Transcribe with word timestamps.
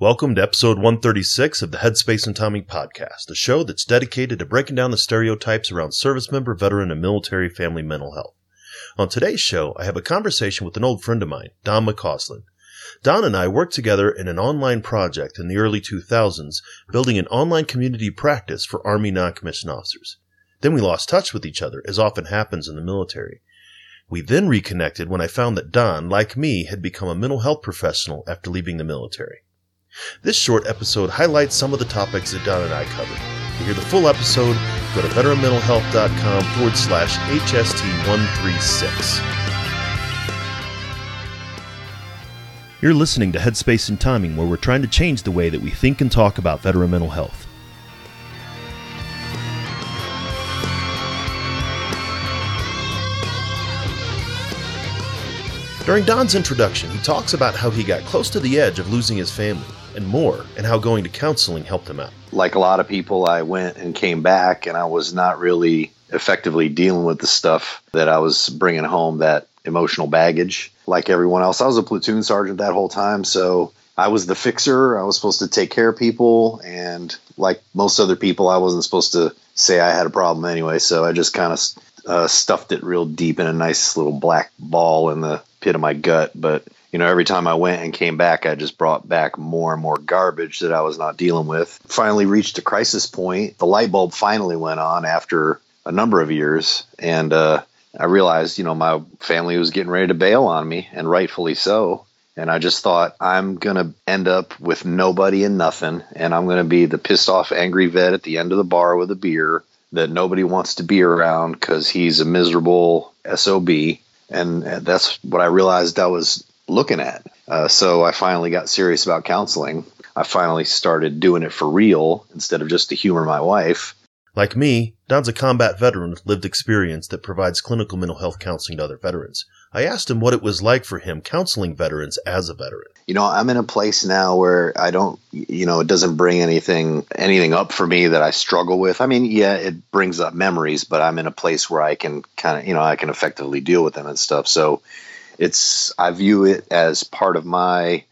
Welcome 0.00 0.36
to 0.36 0.42
episode 0.44 0.76
136 0.76 1.60
of 1.60 1.72
the 1.72 1.78
Headspace 1.78 2.24
and 2.24 2.36
Timing 2.36 2.66
podcast, 2.66 3.28
a 3.30 3.34
show 3.34 3.64
that's 3.64 3.84
dedicated 3.84 4.38
to 4.38 4.46
breaking 4.46 4.76
down 4.76 4.92
the 4.92 4.96
stereotypes 4.96 5.72
around 5.72 5.90
service 5.90 6.30
member, 6.30 6.54
veteran, 6.54 6.92
and 6.92 7.02
military 7.02 7.48
family 7.48 7.82
mental 7.82 8.14
health. 8.14 8.36
On 8.96 9.08
today's 9.08 9.40
show, 9.40 9.74
I 9.76 9.84
have 9.86 9.96
a 9.96 10.00
conversation 10.00 10.64
with 10.64 10.76
an 10.76 10.84
old 10.84 11.02
friend 11.02 11.20
of 11.20 11.28
mine, 11.28 11.48
Don 11.64 11.84
McCausland. 11.84 12.44
Don 13.02 13.24
and 13.24 13.36
I 13.36 13.48
worked 13.48 13.74
together 13.74 14.08
in 14.08 14.28
an 14.28 14.38
online 14.38 14.82
project 14.82 15.36
in 15.36 15.48
the 15.48 15.56
early 15.56 15.80
2000s, 15.80 16.62
building 16.92 17.18
an 17.18 17.26
online 17.26 17.64
community 17.64 18.08
practice 18.08 18.64
for 18.64 18.86
Army 18.86 19.10
non-commissioned 19.10 19.72
officers. 19.72 20.18
Then 20.60 20.74
we 20.74 20.80
lost 20.80 21.08
touch 21.08 21.34
with 21.34 21.44
each 21.44 21.60
other, 21.60 21.82
as 21.88 21.98
often 21.98 22.26
happens 22.26 22.68
in 22.68 22.76
the 22.76 22.82
military. 22.82 23.40
We 24.08 24.20
then 24.20 24.46
reconnected 24.46 25.08
when 25.08 25.20
I 25.20 25.26
found 25.26 25.56
that 25.56 25.72
Don, 25.72 26.08
like 26.08 26.36
me, 26.36 26.66
had 26.66 26.80
become 26.80 27.08
a 27.08 27.16
mental 27.16 27.40
health 27.40 27.62
professional 27.62 28.22
after 28.28 28.48
leaving 28.48 28.76
the 28.76 28.84
military. 28.84 29.38
This 30.22 30.36
short 30.36 30.66
episode 30.66 31.10
highlights 31.10 31.54
some 31.54 31.72
of 31.72 31.78
the 31.78 31.84
topics 31.84 32.32
that 32.32 32.44
Don 32.44 32.62
and 32.62 32.72
I 32.72 32.84
covered. 32.84 33.16
To 33.16 33.64
hear 33.64 33.74
the 33.74 33.80
full 33.80 34.08
episode, 34.08 34.56
go 34.94 35.02
to 35.02 35.08
veteranmentalhealth.com 35.08 36.42
forward 36.54 36.76
slash 36.76 37.16
HST136. 37.16 39.34
You're 42.80 42.94
listening 42.94 43.32
to 43.32 43.40
Headspace 43.40 43.88
and 43.88 44.00
Timing, 44.00 44.36
where 44.36 44.46
we're 44.46 44.56
trying 44.56 44.82
to 44.82 44.88
change 44.88 45.24
the 45.24 45.32
way 45.32 45.48
that 45.48 45.60
we 45.60 45.70
think 45.70 46.00
and 46.00 46.12
talk 46.12 46.38
about 46.38 46.60
veteran 46.60 46.92
mental 46.92 47.10
health. 47.10 47.47
During 55.88 56.04
Don's 56.04 56.34
introduction, 56.34 56.90
he 56.90 56.98
talks 56.98 57.32
about 57.32 57.54
how 57.54 57.70
he 57.70 57.82
got 57.82 58.02
close 58.02 58.28
to 58.28 58.40
the 58.40 58.60
edge 58.60 58.78
of 58.78 58.92
losing 58.92 59.16
his 59.16 59.30
family 59.30 59.64
and 59.96 60.06
more, 60.06 60.44
and 60.58 60.66
how 60.66 60.76
going 60.76 61.02
to 61.04 61.08
counseling 61.08 61.64
helped 61.64 61.88
him 61.88 61.98
out. 61.98 62.12
Like 62.30 62.56
a 62.56 62.58
lot 62.58 62.78
of 62.78 62.86
people, 62.86 63.24
I 63.24 63.40
went 63.40 63.78
and 63.78 63.94
came 63.94 64.20
back, 64.20 64.66
and 64.66 64.76
I 64.76 64.84
was 64.84 65.14
not 65.14 65.38
really 65.38 65.90
effectively 66.12 66.68
dealing 66.68 67.06
with 67.06 67.20
the 67.20 67.26
stuff 67.26 67.82
that 67.92 68.06
I 68.06 68.18
was 68.18 68.50
bringing 68.50 68.84
home, 68.84 69.20
that 69.20 69.46
emotional 69.64 70.08
baggage. 70.08 70.70
Like 70.86 71.08
everyone 71.08 71.40
else, 71.40 71.62
I 71.62 71.66
was 71.66 71.78
a 71.78 71.82
platoon 71.82 72.22
sergeant 72.22 72.58
that 72.58 72.74
whole 72.74 72.90
time, 72.90 73.24
so 73.24 73.72
I 73.96 74.08
was 74.08 74.26
the 74.26 74.34
fixer. 74.34 74.98
I 74.98 75.04
was 75.04 75.16
supposed 75.16 75.38
to 75.38 75.48
take 75.48 75.70
care 75.70 75.88
of 75.88 75.96
people, 75.96 76.60
and 76.66 77.16
like 77.38 77.62
most 77.72 77.98
other 77.98 78.14
people, 78.14 78.50
I 78.50 78.58
wasn't 78.58 78.84
supposed 78.84 79.12
to 79.12 79.34
say 79.54 79.80
I 79.80 79.92
had 79.92 80.06
a 80.06 80.10
problem 80.10 80.44
anyway. 80.44 80.80
So 80.80 81.06
I 81.06 81.12
just 81.12 81.32
kind 81.32 81.54
of 81.54 81.60
uh, 82.04 82.28
stuffed 82.28 82.72
it 82.72 82.84
real 82.84 83.06
deep 83.06 83.40
in 83.40 83.46
a 83.46 83.54
nice 83.54 83.96
little 83.96 84.12
black 84.12 84.52
ball 84.58 85.08
in 85.08 85.22
the 85.22 85.42
pit 85.60 85.74
of 85.74 85.80
my 85.80 85.94
gut. 85.94 86.32
But 86.34 86.64
you 86.92 86.98
know, 86.98 87.06
every 87.06 87.24
time 87.24 87.46
I 87.46 87.54
went 87.54 87.82
and 87.82 87.92
came 87.92 88.16
back, 88.16 88.46
I 88.46 88.54
just 88.54 88.78
brought 88.78 89.06
back 89.06 89.36
more 89.36 89.72
and 89.74 89.82
more 89.82 89.98
garbage 89.98 90.60
that 90.60 90.72
I 90.72 90.80
was 90.82 90.98
not 90.98 91.16
dealing 91.16 91.46
with. 91.46 91.68
Finally 91.86 92.26
reached 92.26 92.58
a 92.58 92.62
crisis 92.62 93.06
point. 93.06 93.58
The 93.58 93.66
light 93.66 93.92
bulb 93.92 94.12
finally 94.12 94.56
went 94.56 94.80
on 94.80 95.04
after 95.04 95.60
a 95.84 95.92
number 95.92 96.20
of 96.20 96.30
years, 96.30 96.84
and 96.98 97.32
uh, 97.32 97.62
I 97.98 98.06
realized, 98.06 98.58
you 98.58 98.64
know, 98.64 98.74
my 98.74 99.02
family 99.20 99.58
was 99.58 99.70
getting 99.70 99.90
ready 99.90 100.08
to 100.08 100.14
bail 100.14 100.44
on 100.44 100.68
me, 100.68 100.88
and 100.92 101.10
rightfully 101.10 101.54
so. 101.54 102.04
And 102.36 102.50
I 102.50 102.60
just 102.60 102.84
thought, 102.84 103.16
I'm 103.20 103.56
going 103.56 103.76
to 103.76 103.94
end 104.06 104.28
up 104.28 104.58
with 104.60 104.84
nobody 104.84 105.42
and 105.42 105.58
nothing. 105.58 106.04
And 106.14 106.32
I'm 106.32 106.44
going 106.44 106.58
to 106.58 106.64
be 106.64 106.86
the 106.86 106.96
pissed 106.96 107.28
off, 107.28 107.50
angry 107.50 107.86
vet 107.86 108.12
at 108.12 108.22
the 108.22 108.38
end 108.38 108.52
of 108.52 108.58
the 108.58 108.64
bar 108.64 108.94
with 108.94 109.10
a 109.10 109.16
beer 109.16 109.64
that 109.90 110.08
nobody 110.08 110.44
wants 110.44 110.76
to 110.76 110.84
be 110.84 111.02
around 111.02 111.52
because 111.52 111.88
he's 111.88 112.20
a 112.20 112.24
miserable 112.24 113.12
SOB 113.34 113.68
and 114.30 114.62
that's 114.62 115.22
what 115.24 115.40
I 115.40 115.46
realized 115.46 115.98
I 115.98 116.06
was 116.06 116.44
looking 116.68 117.00
at. 117.00 117.26
Uh, 117.46 117.68
so 117.68 118.04
I 118.04 118.12
finally 118.12 118.50
got 118.50 118.68
serious 118.68 119.06
about 119.06 119.24
counseling. 119.24 119.84
I 120.14 120.22
finally 120.22 120.64
started 120.64 121.20
doing 121.20 121.42
it 121.42 121.52
for 121.52 121.68
real 121.68 122.26
instead 122.34 122.60
of 122.60 122.68
just 122.68 122.90
to 122.90 122.94
humor 122.96 123.24
my 123.24 123.40
wife. 123.40 123.94
Like 124.38 124.54
me, 124.54 124.94
Don's 125.08 125.26
a 125.26 125.32
combat 125.32 125.80
veteran 125.80 126.10
with 126.10 126.24
lived 126.24 126.44
experience 126.44 127.08
that 127.08 127.24
provides 127.24 127.60
clinical 127.60 127.98
mental 127.98 128.18
health 128.18 128.38
counseling 128.38 128.78
to 128.78 128.84
other 128.84 128.96
veterans. 128.96 129.44
I 129.72 129.84
asked 129.84 130.08
him 130.08 130.20
what 130.20 130.32
it 130.32 130.44
was 130.44 130.62
like 130.62 130.84
for 130.84 131.00
him 131.00 131.22
counseling 131.22 131.74
veterans 131.74 132.18
as 132.18 132.48
a 132.48 132.54
veteran. 132.54 132.86
You 133.08 133.14
know, 133.14 133.24
I'm 133.24 133.50
in 133.50 133.56
a 133.56 133.64
place 133.64 134.04
now 134.04 134.36
where 134.36 134.72
I 134.80 134.92
don't, 134.92 135.18
you 135.32 135.66
know, 135.66 135.80
it 135.80 135.88
doesn't 135.88 136.14
bring 136.14 136.40
anything 136.40 137.04
anything 137.16 137.52
up 137.52 137.72
for 137.72 137.84
me 137.84 138.06
that 138.06 138.22
I 138.22 138.30
struggle 138.30 138.78
with. 138.78 139.00
I 139.00 139.06
mean, 139.06 139.24
yeah, 139.24 139.54
it 139.54 139.90
brings 139.90 140.20
up 140.20 140.34
memories, 140.34 140.84
but 140.84 141.02
I'm 141.02 141.18
in 141.18 141.26
a 141.26 141.32
place 141.32 141.68
where 141.68 141.82
I 141.82 141.96
can 141.96 142.22
kind 142.36 142.60
of, 142.60 142.68
you 142.68 142.74
know, 142.74 142.80
I 142.80 142.94
can 142.94 143.10
effectively 143.10 143.58
deal 143.58 143.82
with 143.82 143.94
them 143.94 144.06
and 144.06 144.16
stuff. 144.16 144.46
So, 144.46 144.82
it's 145.36 145.92
I 145.98 146.12
view 146.12 146.44
it 146.44 146.64
as 146.70 147.02
part 147.02 147.34
of 147.34 147.44
my 147.44 148.04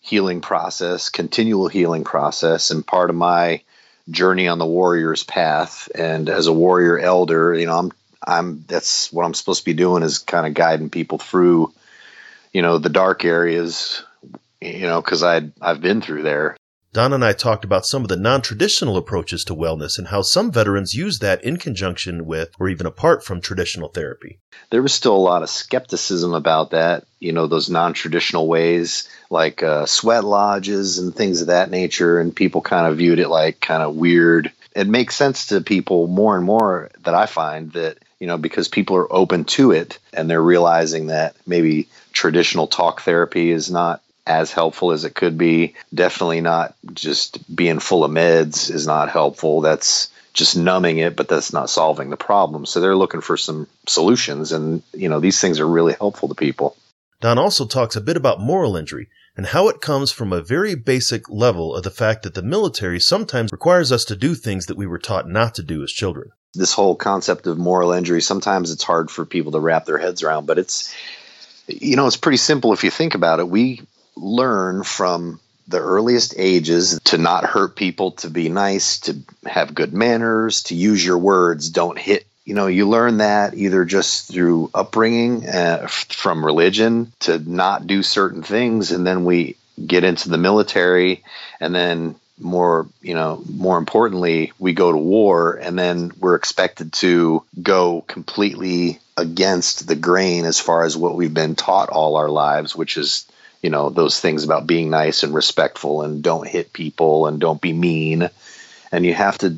healing 0.00 0.42
process, 0.42 1.08
continual 1.08 1.66
healing 1.66 2.04
process 2.04 2.70
and 2.70 2.86
part 2.86 3.10
of 3.10 3.16
my 3.16 3.62
journey 4.10 4.48
on 4.48 4.58
the 4.58 4.66
warrior's 4.66 5.24
path. 5.24 5.88
And 5.94 6.28
as 6.28 6.46
a 6.46 6.52
warrior 6.52 6.98
elder, 6.98 7.54
you 7.54 7.66
know, 7.66 7.78
I'm 7.78 7.92
I'm 8.24 8.64
that's 8.66 9.12
what 9.12 9.24
I'm 9.24 9.34
supposed 9.34 9.60
to 9.60 9.64
be 9.64 9.74
doing 9.74 10.02
is 10.02 10.18
kind 10.18 10.46
of 10.46 10.54
guiding 10.54 10.90
people 10.90 11.18
through, 11.18 11.72
you 12.52 12.62
know, 12.62 12.78
the 12.78 12.88
dark 12.88 13.24
areas, 13.24 14.02
you 14.60 14.82
know, 14.82 15.00
because 15.00 15.22
I 15.22 15.50
I've 15.60 15.80
been 15.80 16.00
through 16.00 16.22
there. 16.22 16.56
Don 16.94 17.14
and 17.14 17.24
I 17.24 17.32
talked 17.32 17.64
about 17.64 17.86
some 17.86 18.02
of 18.02 18.08
the 18.08 18.18
non-traditional 18.18 18.98
approaches 18.98 19.46
to 19.46 19.54
wellness 19.54 19.96
and 19.96 20.08
how 20.08 20.20
some 20.20 20.52
veterans 20.52 20.94
use 20.94 21.20
that 21.20 21.42
in 21.42 21.56
conjunction 21.56 22.26
with 22.26 22.50
or 22.60 22.68
even 22.68 22.84
apart 22.84 23.24
from 23.24 23.40
traditional 23.40 23.88
therapy. 23.88 24.40
There 24.68 24.82
was 24.82 24.92
still 24.92 25.16
a 25.16 25.16
lot 25.16 25.42
of 25.42 25.48
skepticism 25.48 26.34
about 26.34 26.72
that, 26.72 27.06
you 27.18 27.32
know, 27.32 27.46
those 27.46 27.70
non-traditional 27.70 28.46
ways 28.46 29.08
like 29.30 29.62
uh, 29.62 29.86
sweat 29.86 30.22
lodges 30.22 30.98
and 30.98 31.14
things 31.14 31.40
of 31.40 31.46
that 31.46 31.70
nature, 31.70 32.20
and 32.20 32.36
people 32.36 32.60
kind 32.60 32.86
of 32.86 32.98
viewed 32.98 33.20
it 33.20 33.28
like 33.28 33.58
kind 33.58 33.82
of 33.82 33.96
weird. 33.96 34.52
It 34.76 34.86
makes 34.86 35.16
sense 35.16 35.46
to 35.46 35.62
people 35.62 36.08
more 36.08 36.36
and 36.36 36.44
more 36.44 36.90
that 37.04 37.14
I 37.14 37.24
find 37.24 37.72
that 37.72 37.96
you 38.18 38.26
know 38.26 38.36
because 38.36 38.68
people 38.68 38.96
are 38.96 39.10
open 39.10 39.44
to 39.44 39.70
it 39.70 39.98
and 40.12 40.28
they're 40.28 40.42
realizing 40.42 41.06
that 41.06 41.36
maybe 41.46 41.88
traditional 42.12 42.66
talk 42.66 43.00
therapy 43.00 43.50
is 43.50 43.70
not 43.70 44.02
as 44.26 44.52
helpful 44.52 44.92
as 44.92 45.04
it 45.04 45.14
could 45.14 45.36
be. 45.36 45.74
Definitely 45.92 46.40
not 46.40 46.74
just 46.92 47.54
being 47.54 47.80
full 47.80 48.04
of 48.04 48.10
meds 48.10 48.70
is 48.70 48.86
not 48.86 49.08
helpful. 49.08 49.60
That's 49.60 50.10
just 50.32 50.56
numbing 50.56 50.98
it, 50.98 51.16
but 51.16 51.28
that's 51.28 51.52
not 51.52 51.70
solving 51.70 52.10
the 52.10 52.16
problem. 52.16 52.64
So 52.66 52.80
they're 52.80 52.96
looking 52.96 53.20
for 53.20 53.36
some 53.36 53.68
solutions, 53.86 54.52
and 54.52 54.82
you 54.92 55.08
know 55.08 55.20
these 55.20 55.40
things 55.40 55.60
are 55.60 55.66
really 55.66 55.94
helpful 55.94 56.28
to 56.28 56.34
people. 56.34 56.76
Don 57.20 57.38
also 57.38 57.66
talks 57.66 57.96
a 57.96 58.00
bit 58.00 58.16
about 58.16 58.40
moral 58.40 58.76
injury 58.76 59.08
and 59.36 59.46
how 59.46 59.68
it 59.68 59.80
comes 59.80 60.10
from 60.10 60.32
a 60.32 60.42
very 60.42 60.74
basic 60.74 61.28
level 61.30 61.74
of 61.74 61.84
the 61.84 61.90
fact 61.90 62.22
that 62.22 62.34
the 62.34 62.42
military 62.42 63.00
sometimes 63.00 63.52
requires 63.52 63.92
us 63.92 64.04
to 64.06 64.16
do 64.16 64.34
things 64.34 64.66
that 64.66 64.76
we 64.76 64.86
were 64.86 64.98
taught 64.98 65.28
not 65.28 65.54
to 65.54 65.62
do 65.62 65.82
as 65.82 65.90
children. 65.90 66.30
This 66.54 66.72
whole 66.72 66.94
concept 66.96 67.46
of 67.46 67.56
moral 67.56 67.92
injury, 67.92 68.20
sometimes 68.20 68.70
it's 68.70 68.82
hard 68.82 69.10
for 69.10 69.24
people 69.24 69.52
to 69.52 69.60
wrap 69.60 69.86
their 69.86 69.98
heads 69.98 70.22
around, 70.22 70.46
but 70.46 70.58
it's, 70.58 70.94
you 71.66 71.96
know, 71.96 72.06
it's 72.06 72.16
pretty 72.16 72.36
simple 72.36 72.72
if 72.72 72.84
you 72.84 72.90
think 72.90 73.14
about 73.14 73.40
it. 73.40 73.48
We 73.48 73.82
learn 74.16 74.84
from 74.84 75.40
the 75.68 75.80
earliest 75.80 76.34
ages 76.36 77.00
to 77.04 77.18
not 77.18 77.44
hurt 77.44 77.76
people, 77.76 78.12
to 78.12 78.30
be 78.30 78.48
nice, 78.48 79.00
to 79.00 79.18
have 79.46 79.74
good 79.74 79.92
manners, 79.92 80.64
to 80.64 80.74
use 80.74 81.04
your 81.04 81.18
words, 81.18 81.70
don't 81.70 81.98
hit. 81.98 82.26
You 82.44 82.54
know 82.54 82.66
you 82.66 82.88
learn 82.88 83.18
that 83.18 83.54
either 83.54 83.84
just 83.84 84.32
through 84.32 84.70
upbringing 84.74 85.48
uh, 85.48 85.86
from 85.86 86.44
religion 86.44 87.12
to 87.20 87.38
not 87.38 87.86
do 87.86 88.02
certain 88.02 88.42
things 88.42 88.90
and 88.90 89.06
then 89.06 89.24
we 89.24 89.56
get 89.86 90.02
into 90.02 90.28
the 90.28 90.38
military 90.38 91.22
and 91.60 91.72
then 91.72 92.16
more 92.40 92.88
you 93.00 93.14
know 93.14 93.42
more 93.48 93.78
importantly 93.78 94.52
we 94.58 94.72
go 94.72 94.90
to 94.90 94.98
war 94.98 95.52
and 95.52 95.78
then 95.78 96.10
we're 96.18 96.34
expected 96.34 96.92
to 96.94 97.44
go 97.62 98.00
completely 98.02 98.98
against 99.16 99.86
the 99.86 99.94
grain 99.94 100.44
as 100.44 100.58
far 100.58 100.84
as 100.84 100.96
what 100.96 101.14
we've 101.14 101.34
been 101.34 101.54
taught 101.54 101.90
all 101.90 102.16
our 102.16 102.28
lives 102.28 102.74
which 102.74 102.96
is 102.96 103.24
you 103.62 103.70
know 103.70 103.90
those 103.90 104.20
things 104.20 104.44
about 104.44 104.66
being 104.66 104.90
nice 104.90 105.22
and 105.22 105.34
respectful 105.34 106.02
and 106.02 106.22
don't 106.22 106.46
hit 106.46 106.72
people 106.72 107.26
and 107.26 107.40
don't 107.40 107.60
be 107.60 107.72
mean 107.72 108.28
and 108.92 109.06
you 109.06 109.14
have 109.14 109.38
to 109.38 109.56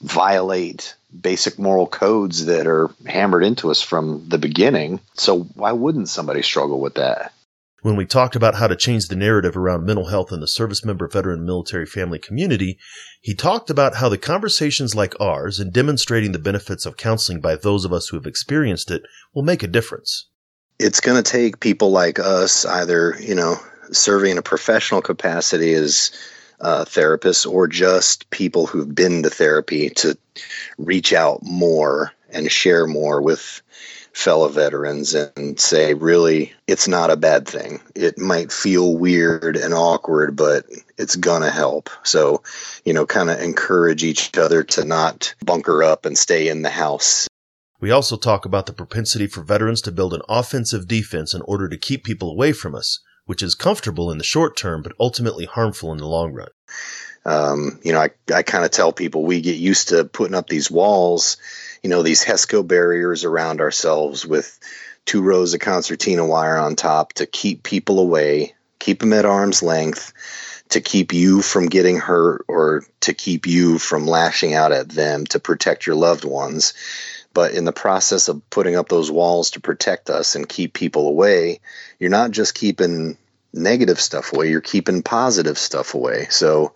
violate 0.00 0.94
basic 1.18 1.58
moral 1.58 1.86
codes 1.86 2.46
that 2.46 2.66
are 2.66 2.90
hammered 3.06 3.44
into 3.44 3.70
us 3.70 3.80
from 3.80 4.28
the 4.28 4.38
beginning. 4.38 5.00
So 5.14 5.40
why 5.54 5.72
wouldn't 5.72 6.08
somebody 6.08 6.42
struggle 6.42 6.80
with 6.80 6.94
that? 6.94 7.32
When 7.82 7.96
we 7.96 8.04
talked 8.04 8.34
about 8.34 8.56
how 8.56 8.66
to 8.66 8.74
change 8.74 9.06
the 9.06 9.16
narrative 9.16 9.56
around 9.56 9.86
mental 9.86 10.06
health 10.06 10.32
in 10.32 10.40
the 10.40 10.48
service 10.48 10.84
member, 10.84 11.06
veteran, 11.06 11.46
military 11.46 11.86
family 11.86 12.18
community, 12.18 12.78
he 13.20 13.34
talked 13.34 13.70
about 13.70 13.96
how 13.96 14.08
the 14.08 14.18
conversations 14.18 14.96
like 14.96 15.14
ours 15.20 15.60
and 15.60 15.72
demonstrating 15.72 16.32
the 16.32 16.38
benefits 16.38 16.84
of 16.84 16.96
counseling 16.96 17.40
by 17.40 17.54
those 17.54 17.84
of 17.84 17.92
us 17.92 18.08
who 18.08 18.16
have 18.16 18.26
experienced 18.26 18.90
it 18.90 19.02
will 19.34 19.44
make 19.44 19.62
a 19.62 19.68
difference. 19.68 20.26
It's 20.78 21.00
going 21.00 21.22
to 21.22 21.30
take 21.30 21.60
people 21.60 21.90
like 21.90 22.18
us 22.18 22.66
either, 22.66 23.16
you 23.20 23.34
know, 23.34 23.56
serving 23.92 24.32
in 24.32 24.38
a 24.38 24.42
professional 24.42 25.00
capacity 25.00 25.72
as 25.74 26.12
uh, 26.60 26.84
therapists 26.84 27.50
or 27.50 27.68
just 27.68 28.28
people 28.30 28.66
who've 28.66 28.94
been 28.94 29.22
to 29.22 29.30
therapy 29.30 29.90
to 29.90 30.16
reach 30.78 31.12
out 31.12 31.42
more 31.42 32.12
and 32.30 32.50
share 32.50 32.86
more 32.86 33.22
with 33.22 33.62
fellow 34.12 34.48
veterans 34.48 35.14
and 35.14 35.60
say, 35.60 35.92
really, 35.92 36.54
it's 36.66 36.88
not 36.88 37.10
a 37.10 37.16
bad 37.16 37.46
thing. 37.46 37.80
It 37.94 38.18
might 38.18 38.50
feel 38.50 38.96
weird 38.96 39.56
and 39.56 39.74
awkward, 39.74 40.36
but 40.36 40.64
it's 40.96 41.16
going 41.16 41.42
to 41.42 41.50
help. 41.50 41.90
So, 42.02 42.42
you 42.84 42.94
know, 42.94 43.04
kind 43.04 43.28
of 43.28 43.40
encourage 43.40 44.04
each 44.04 44.36
other 44.38 44.62
to 44.64 44.86
not 44.86 45.34
bunker 45.44 45.82
up 45.82 46.06
and 46.06 46.16
stay 46.16 46.48
in 46.48 46.62
the 46.62 46.70
house. 46.70 47.28
We 47.80 47.90
also 47.90 48.16
talk 48.16 48.44
about 48.44 48.66
the 48.66 48.72
propensity 48.72 49.26
for 49.26 49.42
veterans 49.42 49.82
to 49.82 49.92
build 49.92 50.14
an 50.14 50.22
offensive 50.28 50.88
defense 50.88 51.34
in 51.34 51.42
order 51.42 51.68
to 51.68 51.76
keep 51.76 52.04
people 52.04 52.30
away 52.30 52.52
from 52.52 52.74
us, 52.74 53.00
which 53.26 53.42
is 53.42 53.54
comfortable 53.54 54.10
in 54.10 54.18
the 54.18 54.24
short 54.24 54.56
term, 54.56 54.82
but 54.82 54.92
ultimately 54.98 55.44
harmful 55.44 55.92
in 55.92 55.98
the 55.98 56.06
long 56.06 56.32
run. 56.32 56.48
Um, 57.26 57.80
you 57.82 57.92
know, 57.92 58.00
I, 58.00 58.10
I 58.32 58.42
kind 58.42 58.64
of 58.64 58.70
tell 58.70 58.92
people 58.92 59.24
we 59.24 59.40
get 59.40 59.56
used 59.56 59.88
to 59.88 60.04
putting 60.04 60.34
up 60.34 60.48
these 60.48 60.70
walls, 60.70 61.36
you 61.82 61.90
know, 61.90 62.02
these 62.02 62.24
HESCO 62.24 62.66
barriers 62.66 63.24
around 63.24 63.60
ourselves 63.60 64.24
with 64.24 64.58
two 65.04 65.22
rows 65.22 65.52
of 65.52 65.60
concertina 65.60 66.24
wire 66.24 66.56
on 66.56 66.76
top 66.76 67.14
to 67.14 67.26
keep 67.26 67.62
people 67.62 67.98
away, 67.98 68.54
keep 68.78 69.00
them 69.00 69.12
at 69.12 69.24
arm's 69.24 69.62
length, 69.62 70.12
to 70.68 70.80
keep 70.80 71.12
you 71.12 71.42
from 71.42 71.66
getting 71.66 71.98
hurt 71.98 72.44
or 72.48 72.84
to 73.00 73.14
keep 73.14 73.46
you 73.46 73.78
from 73.78 74.06
lashing 74.06 74.54
out 74.54 74.72
at 74.72 74.88
them 74.88 75.24
to 75.26 75.38
protect 75.38 75.86
your 75.86 75.96
loved 75.96 76.24
ones. 76.24 76.74
But 77.36 77.52
in 77.52 77.66
the 77.66 77.72
process 77.72 78.28
of 78.28 78.48
putting 78.48 78.76
up 78.76 78.88
those 78.88 79.10
walls 79.10 79.50
to 79.50 79.60
protect 79.60 80.08
us 80.08 80.36
and 80.36 80.48
keep 80.48 80.72
people 80.72 81.06
away, 81.06 81.60
you're 81.98 82.08
not 82.08 82.30
just 82.30 82.54
keeping 82.54 83.18
negative 83.52 84.00
stuff 84.00 84.32
away, 84.32 84.48
you're 84.48 84.62
keeping 84.62 85.02
positive 85.02 85.58
stuff 85.58 85.92
away. 85.92 86.28
So, 86.30 86.72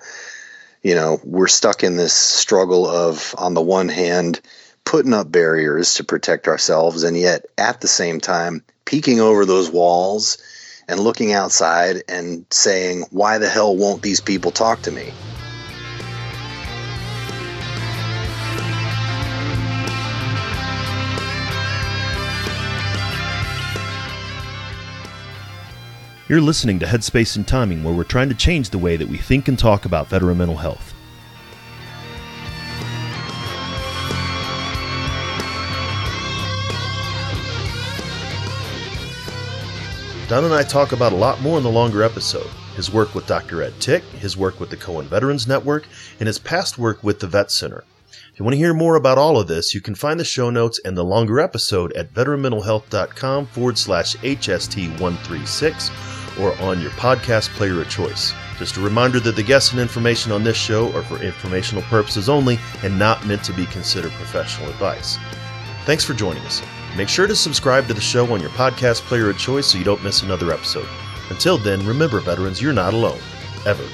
you 0.82 0.94
know, 0.94 1.18
we're 1.24 1.48
stuck 1.48 1.82
in 1.82 1.96
this 1.96 2.12
struggle 2.12 2.86
of, 2.86 3.34
on 3.38 3.54
the 3.54 3.62
one 3.62 3.88
hand, 3.88 4.42
putting 4.84 5.14
up 5.14 5.32
barriers 5.32 5.94
to 5.94 6.04
protect 6.04 6.46
ourselves, 6.46 7.04
and 7.04 7.16
yet 7.16 7.46
at 7.56 7.80
the 7.80 7.88
same 7.88 8.20
time, 8.20 8.62
peeking 8.84 9.18
over 9.18 9.46
those 9.46 9.70
walls 9.70 10.36
and 10.88 11.00
looking 11.00 11.32
outside 11.32 12.02
and 12.06 12.44
saying, 12.50 13.06
why 13.10 13.38
the 13.38 13.48
hell 13.48 13.74
won't 13.74 14.02
these 14.02 14.20
people 14.20 14.50
talk 14.50 14.82
to 14.82 14.90
me? 14.90 15.10
You're 26.30 26.40
listening 26.40 26.78
to 26.78 26.86
Headspace 26.86 27.34
and 27.34 27.44
Timing, 27.44 27.82
where 27.82 27.92
we're 27.92 28.04
trying 28.04 28.28
to 28.28 28.36
change 28.36 28.70
the 28.70 28.78
way 28.78 28.96
that 28.96 29.08
we 29.08 29.16
think 29.16 29.48
and 29.48 29.58
talk 29.58 29.84
about 29.84 30.06
veteran 30.06 30.38
mental 30.38 30.58
health. 30.58 30.94
Don 40.28 40.44
and 40.44 40.54
I 40.54 40.62
talk 40.62 40.92
about 40.92 41.12
a 41.12 41.16
lot 41.16 41.40
more 41.40 41.58
in 41.58 41.64
the 41.64 41.68
longer 41.68 42.04
episode 42.04 42.46
his 42.76 42.92
work 42.92 43.16
with 43.16 43.26
Dr. 43.26 43.64
Ed 43.64 43.74
Tick, 43.80 44.04
his 44.04 44.36
work 44.36 44.60
with 44.60 44.70
the 44.70 44.76
Cohen 44.76 45.08
Veterans 45.08 45.48
Network, 45.48 45.88
and 46.20 46.28
his 46.28 46.38
past 46.38 46.78
work 46.78 47.02
with 47.02 47.18
the 47.18 47.26
Vet 47.26 47.50
Center. 47.50 47.82
If 48.32 48.38
you 48.38 48.44
want 48.44 48.54
to 48.54 48.58
hear 48.58 48.72
more 48.72 48.94
about 48.94 49.18
all 49.18 49.36
of 49.36 49.48
this, 49.48 49.74
you 49.74 49.80
can 49.80 49.96
find 49.96 50.20
the 50.20 50.24
show 50.24 50.48
notes 50.48 50.80
and 50.84 50.96
the 50.96 51.02
longer 51.02 51.40
episode 51.40 51.92
at 51.94 52.14
veteranmentalhealth.com 52.14 53.46
forward 53.46 53.76
slash 53.76 54.14
HST136 54.18 56.19
or 56.40 56.58
on 56.60 56.80
your 56.80 56.90
podcast 56.92 57.48
player 57.50 57.80
of 57.80 57.88
choice. 57.88 58.32
Just 58.58 58.76
a 58.76 58.80
reminder 58.80 59.20
that 59.20 59.36
the 59.36 59.42
guests 59.42 59.72
and 59.72 59.80
information 59.80 60.32
on 60.32 60.42
this 60.42 60.56
show 60.56 60.92
are 60.94 61.02
for 61.02 61.22
informational 61.22 61.82
purposes 61.84 62.28
only 62.28 62.58
and 62.82 62.98
not 62.98 63.26
meant 63.26 63.44
to 63.44 63.52
be 63.52 63.66
considered 63.66 64.12
professional 64.12 64.68
advice. 64.70 65.18
Thanks 65.84 66.04
for 66.04 66.14
joining 66.14 66.42
us. 66.44 66.62
Make 66.96 67.08
sure 67.08 67.26
to 67.26 67.36
subscribe 67.36 67.86
to 67.88 67.94
the 67.94 68.00
show 68.00 68.32
on 68.32 68.40
your 68.40 68.50
podcast 68.50 69.02
player 69.02 69.30
of 69.30 69.38
choice 69.38 69.66
so 69.66 69.78
you 69.78 69.84
don't 69.84 70.02
miss 70.02 70.22
another 70.22 70.52
episode. 70.52 70.88
Until 71.30 71.56
then, 71.56 71.86
remember, 71.86 72.20
veterans, 72.20 72.60
you're 72.60 72.72
not 72.72 72.94
alone. 72.94 73.20
Ever. 73.64 73.84